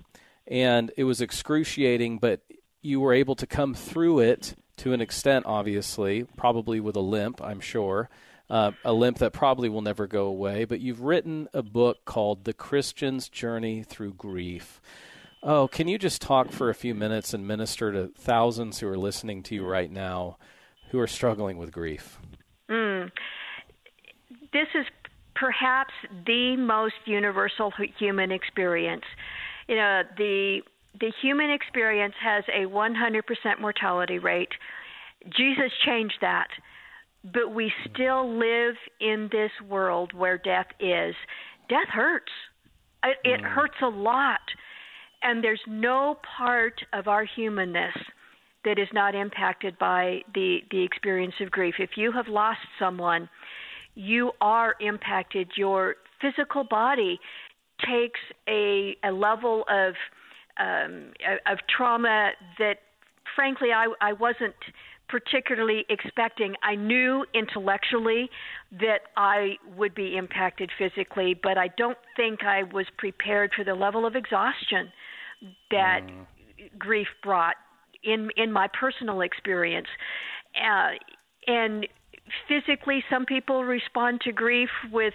[0.48, 2.42] And it was excruciating, but
[2.82, 7.42] you were able to come through it to an extent, obviously, probably with a limp,
[7.42, 8.10] I'm sure.
[8.50, 12.46] Uh, a limp that probably will never go away, but you've written a book called
[12.46, 14.80] The Christian's Journey Through Grief.
[15.44, 18.98] Oh, can you just talk for a few minutes and minister to thousands who are
[18.98, 20.38] listening to you right now
[20.92, 22.18] who are struggling with grief?
[22.70, 23.12] Mm.
[24.54, 24.86] This is
[25.36, 25.94] perhaps
[26.26, 29.06] the most universal human experience.
[29.68, 30.62] You know, the
[31.00, 33.24] the human experience has a 100%
[33.60, 34.52] mortality rate.
[35.26, 36.48] Jesus changed that.
[37.24, 41.16] But we still live in this world where death is.
[41.68, 42.32] Death hurts.
[43.04, 43.54] It, it mm.
[43.54, 44.40] hurts a lot.
[45.24, 47.96] And there's no part of our humanness
[48.64, 51.76] that is not impacted by the, the experience of grief.
[51.80, 53.30] If you have lost someone,
[53.96, 55.50] you are impacted.
[55.58, 57.20] Your physical body
[57.82, 59.94] takes a, a level of
[60.60, 61.12] um,
[61.46, 62.78] of trauma that,
[63.36, 64.56] frankly, I, I wasn't
[65.10, 66.56] particularly expecting.
[66.64, 68.30] I knew intellectually
[68.80, 73.74] that I would be impacted physically, but I don't think I was prepared for the
[73.74, 74.92] level of exhaustion
[75.72, 76.78] that mm.
[76.78, 77.56] grief brought
[78.04, 79.88] in in my personal experience.
[80.56, 80.92] Uh,
[81.48, 81.88] and
[82.48, 85.14] physically, some people respond to grief with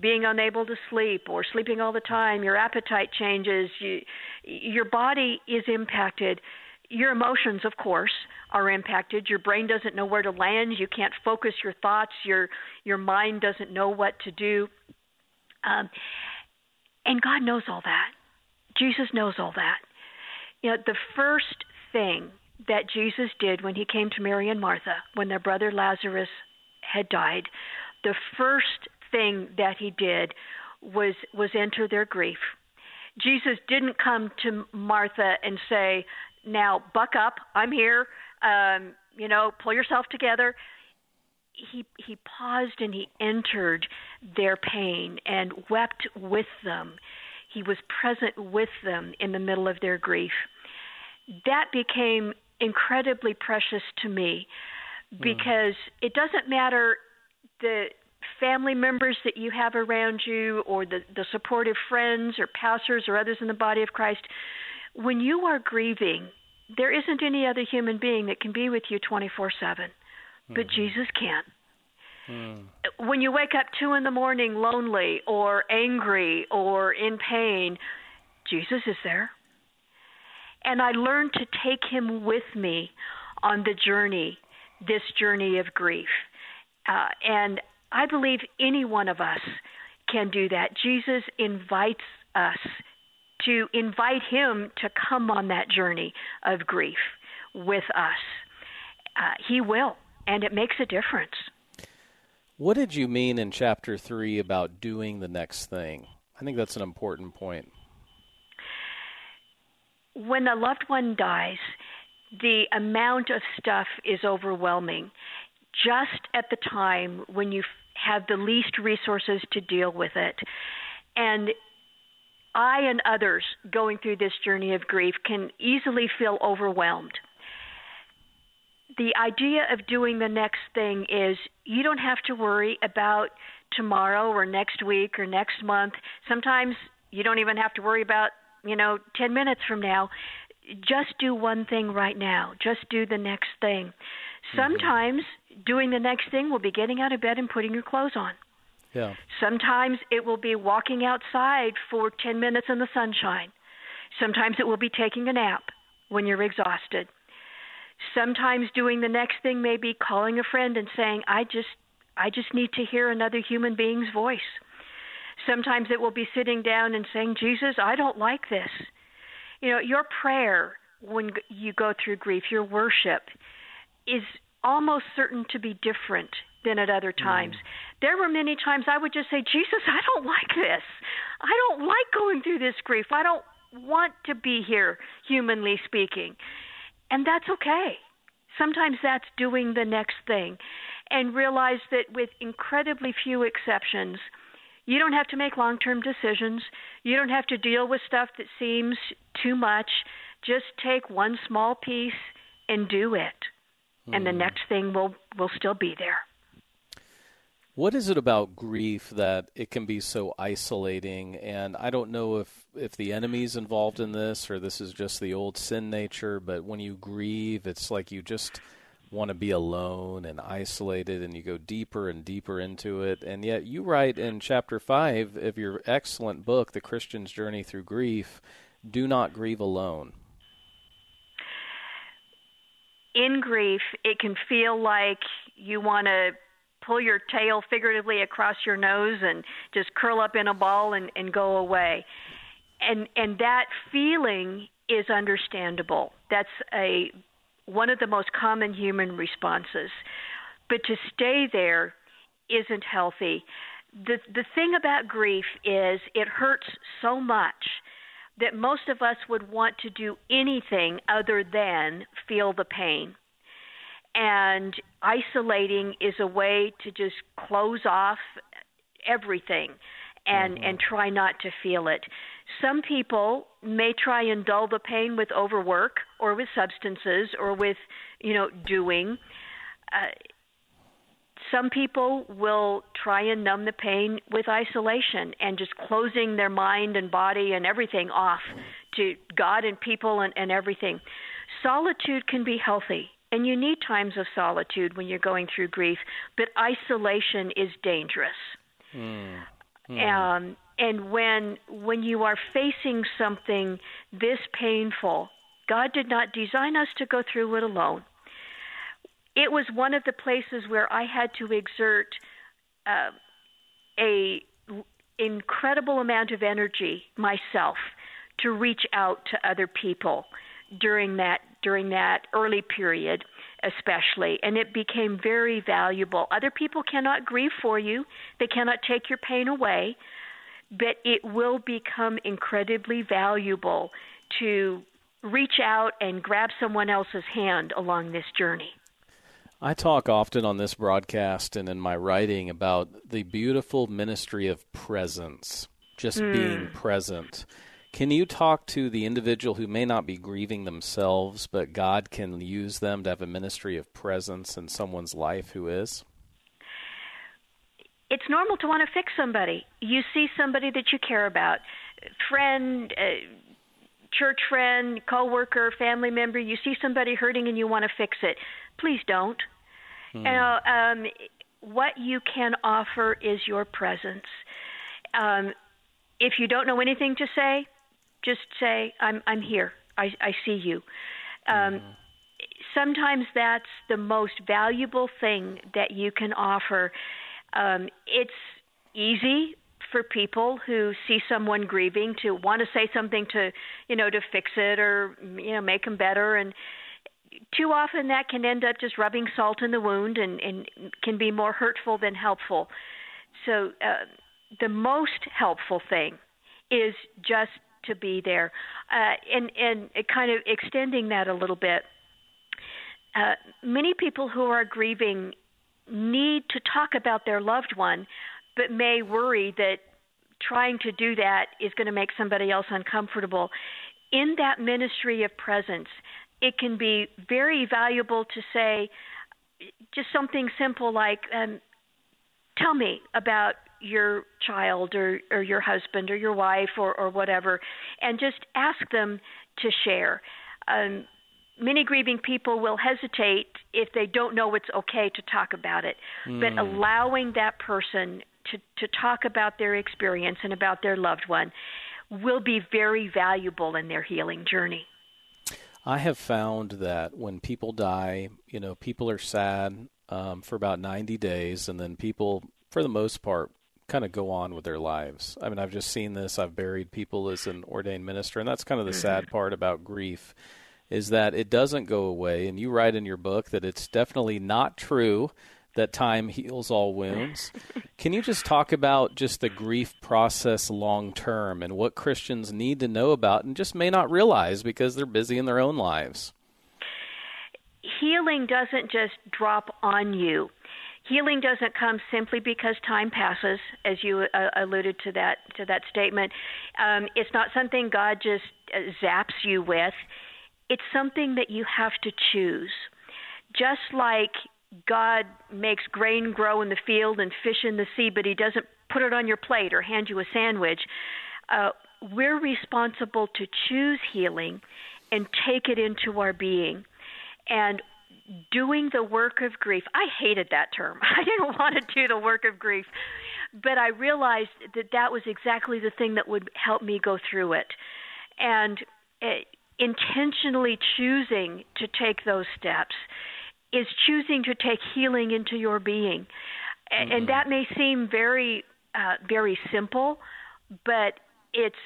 [0.00, 4.00] being unable to sleep or sleeping all the time, your appetite changes, you,
[4.44, 6.40] your body is impacted.
[6.90, 8.12] Your emotions, of course,
[8.50, 9.26] are impacted.
[9.28, 10.74] Your brain doesn't know where to land.
[10.78, 12.12] You can't focus your thoughts.
[12.24, 12.48] Your
[12.84, 14.68] your mind doesn't know what to do.
[15.64, 15.90] Um,
[17.04, 18.10] and God knows all that.
[18.78, 19.78] Jesus knows all that.
[20.62, 22.30] You know, the first thing
[22.68, 26.28] that Jesus did when he came to Mary and Martha, when their brother Lazarus
[26.80, 27.44] had died,
[28.02, 30.32] the first thing that he did
[30.82, 32.38] was was enter their grief.
[33.20, 36.06] Jesus didn't come to Martha and say,
[36.46, 38.06] "Now buck up, I'm here.
[38.42, 40.54] Um, you know, pull yourself together."
[41.72, 43.86] He he paused and he entered
[44.36, 46.94] their pain and wept with them.
[47.52, 50.32] He was present with them in the middle of their grief.
[51.46, 54.46] That became incredibly precious to me
[55.10, 55.22] hmm.
[55.22, 56.02] because mm.
[56.02, 56.96] it doesn't matter
[57.60, 57.86] the
[58.40, 63.16] family members that you have around you or the, the supportive friends or pastors or
[63.16, 64.20] others in the body of Christ,
[64.94, 66.28] when you are grieving,
[66.76, 69.90] there isn't any other human being that can be with you 24 7,
[70.48, 70.68] but mm-hmm.
[70.74, 71.42] Jesus can.
[72.30, 72.64] Mm.
[72.98, 77.78] When you wake up two in the morning lonely or angry or in pain,
[78.50, 79.30] Jesus is there.
[80.64, 82.90] And I learned to take him with me
[83.42, 84.36] on the journey,
[84.86, 86.08] this journey of grief.
[86.86, 87.60] Uh, and
[87.92, 89.40] I believe any one of us
[90.10, 90.70] can do that.
[90.82, 92.58] Jesus invites us
[93.44, 96.12] to invite him to come on that journey
[96.44, 96.98] of grief
[97.54, 98.18] with us.
[99.16, 99.96] Uh, he will,
[100.26, 101.32] and it makes a difference.
[102.56, 106.06] What did you mean in chapter 3 about doing the next thing?
[106.40, 107.70] I think that's an important point.
[110.14, 111.58] When a loved one dies,
[112.40, 115.10] the amount of stuff is overwhelming
[115.84, 117.62] just at the time when you
[118.06, 120.36] have the least resources to deal with it.
[121.16, 121.50] And
[122.54, 127.12] I and others going through this journey of grief can easily feel overwhelmed.
[128.96, 133.28] The idea of doing the next thing is you don't have to worry about
[133.76, 135.92] tomorrow or next week or next month.
[136.28, 136.74] Sometimes
[137.10, 138.30] you don't even have to worry about,
[138.64, 140.08] you know, 10 minutes from now.
[140.80, 142.52] Just do one thing right now.
[142.62, 143.86] Just do the next thing.
[143.86, 144.58] Mm-hmm.
[144.58, 145.22] Sometimes.
[145.64, 148.32] Doing the next thing will be getting out of bed and putting your clothes on.
[148.94, 149.14] Yeah.
[149.40, 153.52] Sometimes it will be walking outside for 10 minutes in the sunshine.
[154.20, 155.64] Sometimes it will be taking a nap
[156.08, 157.08] when you're exhausted.
[158.14, 161.68] Sometimes doing the next thing may be calling a friend and saying, "I just
[162.16, 164.40] I just need to hear another human being's voice."
[165.46, 168.70] Sometimes it will be sitting down and saying, "Jesus, I don't like this."
[169.60, 173.30] You know, your prayer when you go through grief, your worship
[174.06, 174.22] is
[174.64, 176.30] almost certain to be different
[176.64, 177.54] than at other times.
[177.54, 178.00] Mm.
[178.00, 180.82] There were many times I would just say, Jesus, I don't like this.
[181.40, 183.06] I don't like going through this grief.
[183.10, 186.36] I don't want to be here, humanly speaking.
[187.10, 187.96] And that's okay.
[188.58, 190.58] Sometimes that's doing the next thing.
[191.10, 194.18] And realize that with incredibly few exceptions,
[194.84, 196.62] you don't have to make long term decisions.
[197.02, 198.96] You don't have to deal with stuff that seems
[199.42, 199.90] too much.
[200.44, 202.12] Just take one small piece
[202.68, 203.34] and do it.
[204.08, 204.16] Mm.
[204.16, 204.38] And the hmm.
[204.38, 206.18] next thing will, will still be there.
[207.74, 211.36] What is it about grief that it can be so isolating?
[211.36, 215.20] And I don't know if, if the enemy's involved in this or this is just
[215.20, 218.60] the old sin nature, but when you grieve, it's like you just
[219.12, 223.22] want to be alone and isolated and you go deeper and deeper into it.
[223.22, 227.84] And yet you write in chapter 5 of your excellent book, The Christian's Journey Through
[227.84, 228.42] Grief,
[228.88, 230.14] do not grieve alone.
[233.14, 235.18] In grief, it can feel like
[235.56, 236.30] you want to
[236.86, 239.44] pull your tail figuratively across your nose and
[239.74, 242.04] just curl up in a ball and, and go away.
[242.80, 246.12] And and that feeling is understandable.
[246.30, 247.10] That's a
[247.66, 249.90] one of the most common human responses.
[250.68, 251.94] But to stay there
[252.48, 253.44] isn't healthy.
[254.06, 256.66] The the thing about grief is it hurts
[257.02, 257.52] so much
[258.40, 263.14] that most of us would want to do anything other than feel the pain
[264.18, 267.14] and isolating is a way to just
[267.46, 268.18] close off
[269.06, 269.70] everything
[270.26, 270.64] and mm-hmm.
[270.64, 272.00] and try not to feel it.
[272.60, 277.76] Some people may try and dull the pain with overwork or with substances or with
[278.20, 279.16] you know doing.
[279.92, 280.10] Uh,
[281.50, 286.96] some people will try and numb the pain with isolation and just closing their mind
[286.96, 288.40] and body and everything off
[288.96, 291.00] to God and people and, and everything.
[291.62, 295.98] Solitude can be healthy and you need times of solitude when you're going through grief,
[296.36, 298.30] but isolation is dangerous.
[298.96, 299.40] Mm.
[299.90, 300.36] Mm.
[300.36, 303.78] Um, and when when you are facing something
[304.12, 305.28] this painful,
[305.68, 308.02] God did not design us to go through it alone.
[309.38, 312.08] It was one of the places where I had to exert
[312.86, 313.10] uh,
[313.96, 314.42] a
[315.16, 317.76] incredible amount of energy myself
[318.40, 320.24] to reach out to other people
[320.80, 323.24] during that during that early period,
[323.62, 326.26] especially, and it became very valuable.
[326.32, 328.04] Other people cannot grieve for you,
[328.40, 329.96] they cannot take your pain away,
[330.70, 333.90] but it will become incredibly valuable
[334.40, 334.82] to
[335.22, 338.70] reach out and grab someone else's hand along this journey.
[339.60, 344.70] I talk often on this broadcast and in my writing about the beautiful ministry of
[344.72, 346.32] presence, just mm.
[346.32, 347.44] being present.
[347.92, 352.40] Can you talk to the individual who may not be grieving themselves, but God can
[352.40, 356.04] use them to have a ministry of presence in someone's life who is?
[358.10, 359.66] It's normal to want to fix somebody.
[359.80, 361.58] You see somebody that you care about,
[362.30, 363.26] friend, uh,
[364.12, 366.38] church friend, coworker, family member.
[366.38, 368.36] You see somebody hurting and you want to fix it.
[368.78, 369.38] Please don't.
[370.12, 370.26] Hmm.
[370.26, 371.04] Uh, um,
[371.60, 374.24] what you can offer is your presence.
[375.18, 375.52] Um,
[376.20, 377.66] if you don't know anything to say,
[378.24, 379.72] just say, "I'm I'm here.
[379.96, 380.76] I I see you."
[381.46, 381.90] Um, mm-hmm.
[382.74, 386.92] Sometimes that's the most valuable thing that you can offer.
[387.54, 388.30] Um, it's
[388.94, 389.56] easy
[389.90, 393.50] for people who see someone grieving to want to say something to,
[393.88, 396.52] you know, to fix it or you know make them better and
[397.56, 400.68] too often that can end up just rubbing salt in the wound and, and
[401.02, 402.68] can be more hurtful than helpful.
[403.46, 404.04] So uh,
[404.60, 406.18] the most helpful thing
[406.70, 407.50] is just
[407.84, 408.52] to be there.
[408.92, 411.82] Uh, and and kind of extending that a little bit,
[413.14, 415.32] uh, many people who are grieving
[415.90, 418.06] need to talk about their loved one,
[418.56, 419.76] but may worry that
[420.46, 423.50] trying to do that is going to make somebody else uncomfortable.
[424.12, 425.88] In that ministry of presence,
[426.40, 428.88] it can be very valuable to say
[429.94, 431.60] just something simple like, um,
[432.58, 437.60] Tell me about your child or, or your husband or your wife or, or whatever,
[438.00, 439.20] and just ask them
[439.60, 440.20] to share.
[440.66, 441.04] Um,
[441.60, 445.96] many grieving people will hesitate if they don't know it's okay to talk about it,
[446.26, 446.40] mm.
[446.40, 446.58] but hmm.
[446.58, 451.52] allowing that person to, to talk about their experience and about their loved one
[452.10, 454.86] will be very valuable in their healing journey.
[455.88, 460.78] I have found that when people die, you know, people are sad um, for about
[460.78, 463.50] 90 days, and then people, for the most part,
[463.88, 465.38] kind of go on with their lives.
[465.40, 466.38] I mean, I've just seen this.
[466.38, 469.00] I've buried people as an ordained minister, and that's kind of the mm-hmm.
[469.00, 470.34] sad part about grief
[470.90, 472.48] is that it doesn't go away.
[472.48, 475.30] And you write in your book that it's definitely not true
[475.78, 477.52] that time heals all wounds.
[477.96, 482.80] Can you just talk about just the grief process long term and what Christians need
[482.80, 486.32] to know about and just may not realize because they're busy in their own lives?
[488.00, 490.50] Healing doesn't just drop on you.
[491.08, 495.82] Healing doesn't come simply because time passes, as you uh, alluded to that to that
[495.88, 496.32] statement.
[496.78, 498.42] Um, it's not something God just
[498.74, 499.94] uh, zaps you with.
[500.68, 502.72] It's something that you have to choose.
[503.56, 504.32] Just like
[504.86, 508.66] God makes grain grow in the field and fish in the sea, but He doesn't
[508.92, 510.80] put it on your plate or hand you a sandwich.
[511.48, 511.70] Uh,
[512.12, 514.60] we're responsible to choose healing
[515.10, 516.84] and take it into our being.
[517.48, 517.82] And
[518.52, 520.98] doing the work of grief, I hated that term.
[521.02, 522.84] I didn't want to do the work of grief,
[523.54, 527.54] but I realized that that was exactly the thing that would help me go through
[527.54, 527.66] it.
[528.38, 528.78] And
[529.22, 529.42] uh,
[529.78, 532.94] intentionally choosing to take those steps
[533.72, 536.26] is choosing to take healing into your being.
[536.92, 537.12] Mm-hmm.
[537.12, 538.64] And that may seem very,
[538.94, 540.18] uh, very simple,
[540.84, 541.14] but
[541.52, 541.76] it's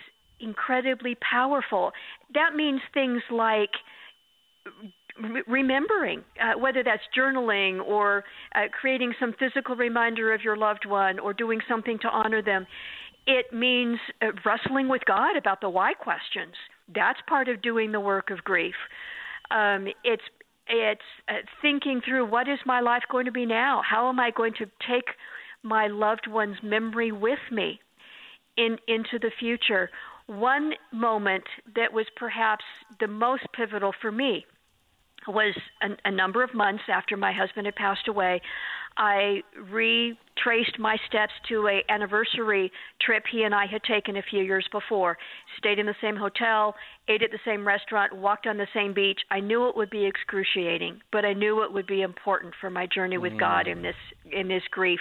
[0.41, 1.93] incredibly powerful.
[2.35, 3.70] That means things like
[5.20, 8.24] re- remembering, uh, whether that's journaling or
[8.55, 12.66] uh, creating some physical reminder of your loved one or doing something to honor them.
[13.26, 16.55] It means uh, wrestling with God about the why questions.
[16.93, 18.74] That's part of doing the work of grief.
[19.51, 20.22] Um, it's
[20.68, 23.82] it's uh, thinking through what is my life going to be now?
[23.88, 25.06] How am I going to take
[25.62, 27.80] my loved one's memory with me
[28.56, 29.90] in into the future?
[30.26, 31.44] One moment
[31.74, 32.64] that was perhaps
[33.00, 34.46] the most pivotal for me
[35.28, 38.40] was a, a number of months after my husband had passed away.
[38.97, 42.70] I retraced my steps to a anniversary
[43.01, 45.16] trip he and I had taken a few years before.
[45.59, 46.74] Stayed in the same hotel,
[47.09, 49.20] ate at the same restaurant, walked on the same beach.
[49.30, 52.86] I knew it would be excruciating, but I knew it would be important for my
[52.86, 53.40] journey with mm.
[53.40, 53.97] God in this
[54.30, 55.01] in this grief.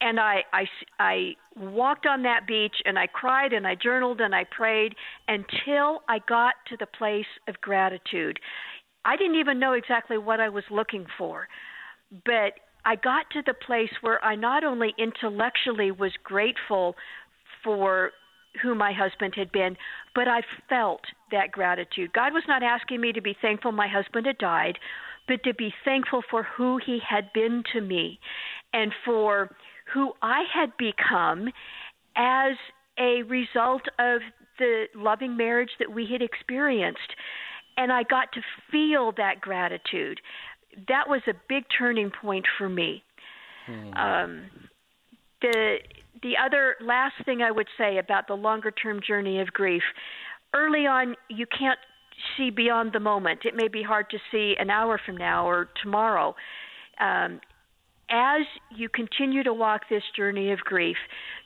[0.00, 0.64] And I, I
[0.98, 4.94] I walked on that beach and I cried and I journaled and I prayed
[5.28, 8.38] until I got to the place of gratitude.
[9.04, 11.46] I didn't even know exactly what I was looking for,
[12.24, 12.54] but
[12.86, 16.94] I got to the place where I not only intellectually was grateful
[17.64, 18.12] for
[18.62, 19.76] who my husband had been,
[20.14, 21.00] but I felt
[21.32, 22.12] that gratitude.
[22.12, 24.78] God was not asking me to be thankful my husband had died,
[25.26, 28.20] but to be thankful for who he had been to me
[28.72, 29.50] and for
[29.92, 31.48] who I had become
[32.16, 32.56] as
[32.98, 34.20] a result of
[34.58, 37.14] the loving marriage that we had experienced.
[37.76, 40.20] And I got to feel that gratitude
[40.88, 43.02] that was a big turning point for me.
[43.66, 43.94] Hmm.
[43.94, 44.42] Um,
[45.42, 45.76] the
[46.22, 49.82] the other last thing I would say about the longer term journey of grief,
[50.54, 51.78] early on you can't
[52.36, 53.40] see beyond the moment.
[53.44, 56.34] It may be hard to see an hour from now or tomorrow.
[56.98, 57.40] Um,
[58.08, 58.42] as
[58.74, 60.96] you continue to walk this journey of grief,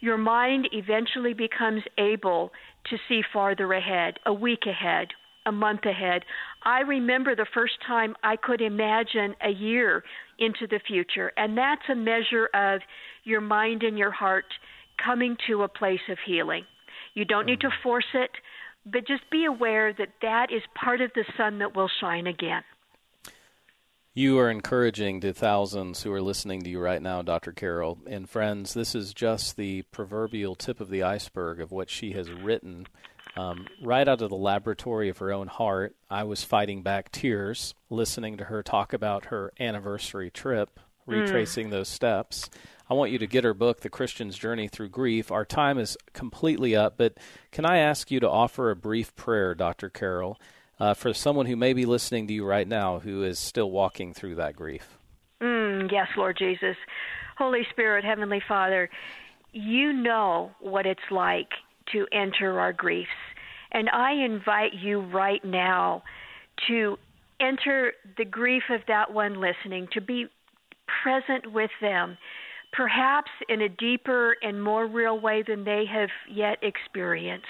[0.01, 2.53] your mind eventually becomes able
[2.91, 5.09] to see farther ahead, a week ahead,
[5.47, 6.25] a month ahead.
[6.63, 10.05] I remember the first time I could imagine a year
[10.39, 12.81] into the future, and that's a measure of
[13.25, 14.47] your mind and your heart
[15.03, 16.65] coming to a place of healing.
[17.15, 17.83] You don't need to mm-hmm.
[17.83, 18.31] force it,
[18.85, 22.63] but just be aware that that is part of the sun that will shine again.
[24.13, 27.53] You are encouraging the thousands who are listening to you right now, Dr.
[27.53, 27.99] Carol.
[28.09, 32.29] And friends, this is just the proverbial tip of the iceberg of what she has
[32.29, 32.89] written
[33.37, 37.75] um, right out of the laboratory of her own heart, I was fighting back tears
[37.89, 41.13] listening to her talk about her anniversary trip, hmm.
[41.13, 41.71] retracing mm.
[41.71, 42.51] those steps.
[42.89, 45.31] I want you to get her book, The Christian's Journey Through Grief.
[45.31, 47.19] Our time is completely up, but
[47.53, 49.89] can I ask you to offer a brief prayer, Dr.
[49.89, 50.41] Carol,
[50.81, 54.13] uh, for someone who may be listening to you right now who is still walking
[54.13, 54.99] through that grief?
[55.41, 55.61] Mm,
[55.91, 56.77] Yes, Lord Jesus.
[57.39, 58.91] Holy Spirit, Heavenly Father,
[59.53, 61.49] you know what it's like
[61.93, 63.09] to enter our griefs.
[63.73, 66.03] And I invite you right now
[66.69, 66.97] to
[67.41, 70.27] enter the grief of that one listening, to be
[71.03, 72.19] present with them,
[72.73, 77.47] perhaps in a deeper and more real way than they have yet experienced.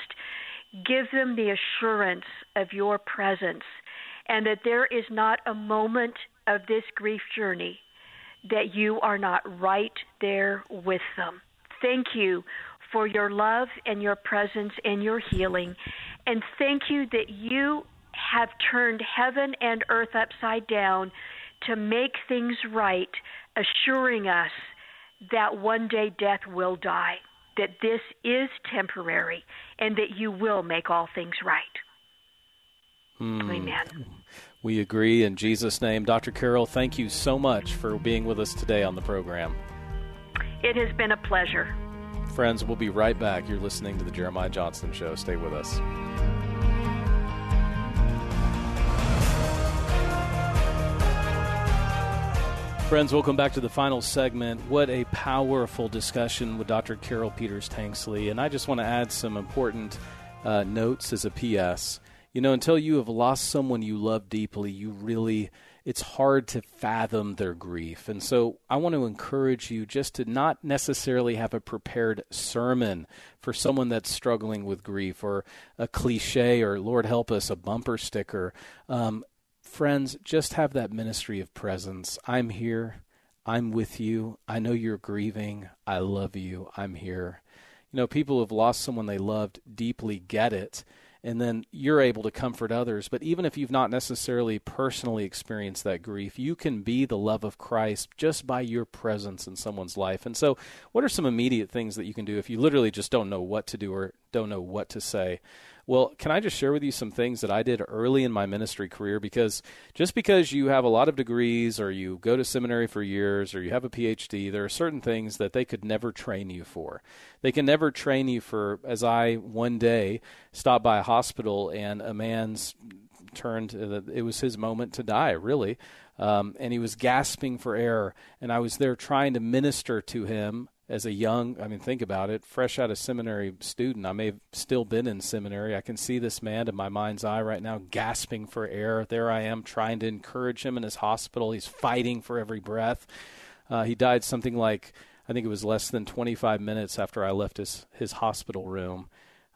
[0.86, 2.24] Give them the assurance
[2.56, 3.64] of your presence
[4.28, 6.14] and that there is not a moment
[6.46, 7.78] of this grief journey
[8.48, 11.40] that you are not right there with them.
[11.82, 12.42] Thank you
[12.92, 15.74] for your love and your presence and your healing.
[16.26, 17.82] And thank you that you
[18.32, 21.10] have turned heaven and earth upside down
[21.66, 23.08] to make things right,
[23.56, 24.50] assuring us
[25.30, 27.16] that one day death will die,
[27.56, 29.44] that this is temporary,
[29.78, 31.62] and that you will make all things right.
[33.20, 33.54] Mm.
[33.54, 34.06] Amen.
[34.62, 36.04] We agree in Jesus' name.
[36.04, 36.30] Dr.
[36.30, 39.54] Carol, thank you so much for being with us today on the program.
[40.62, 41.74] It has been a pleasure.
[42.40, 43.46] Friends, we'll be right back.
[43.50, 45.14] You're listening to the Jeremiah Johnston Show.
[45.14, 45.74] Stay with us.
[52.88, 54.58] Friends, welcome back to the final segment.
[54.70, 56.96] What a powerful discussion with Dr.
[56.96, 58.30] Carol Peters Tanksley.
[58.30, 59.98] And I just want to add some important
[60.42, 62.00] uh, notes as a PS.
[62.32, 65.50] You know, until you have lost someone you love deeply, you really,
[65.84, 68.08] it's hard to fathom their grief.
[68.08, 73.06] And so I want to encourage you just to not necessarily have a prepared sermon
[73.40, 75.44] for someone that's struggling with grief or
[75.78, 78.52] a cliche or, Lord help us, a bumper sticker.
[78.88, 79.24] Um,
[79.62, 82.18] friends, just have that ministry of presence.
[82.26, 83.02] I'm here.
[83.46, 84.38] I'm with you.
[84.46, 85.68] I know you're grieving.
[85.86, 86.70] I love you.
[86.76, 87.42] I'm here.
[87.92, 90.84] You know, people who have lost someone they loved deeply get it
[91.22, 93.08] and then you're able to comfort others.
[93.08, 97.44] But even if you've not necessarily personally experienced that grief, you can be the love
[97.44, 100.26] of Christ just by your presence in someone's life.
[100.26, 100.56] And so,
[100.92, 103.42] what are some immediate things that you can do if you literally just don't know
[103.42, 105.40] what to do or don't know what to say?
[105.86, 108.46] Well, can I just share with you some things that I did early in my
[108.46, 109.20] ministry career?
[109.20, 109.62] Because
[109.94, 113.54] just because you have a lot of degrees or you go to seminary for years
[113.54, 116.64] or you have a PhD, there are certain things that they could never train you
[116.64, 117.02] for.
[117.42, 120.20] They can never train you for, as I one day
[120.52, 122.74] stopped by a hospital and a man's
[123.34, 125.78] turned, uh, it was his moment to die, really.
[126.18, 130.24] Um, and he was gasping for air, and I was there trying to minister to
[130.24, 134.04] him as a young, I mean, think about it, fresh out of seminary student.
[134.04, 135.76] I may have still been in seminary.
[135.76, 139.06] I can see this man in my mind's eye right now, gasping for air.
[139.08, 141.52] There I am trying to encourage him in his hospital.
[141.52, 143.06] He's fighting for every breath.
[143.70, 144.92] Uh, he died something like,
[145.28, 149.08] I think it was less than 25 minutes after I left his, his hospital room.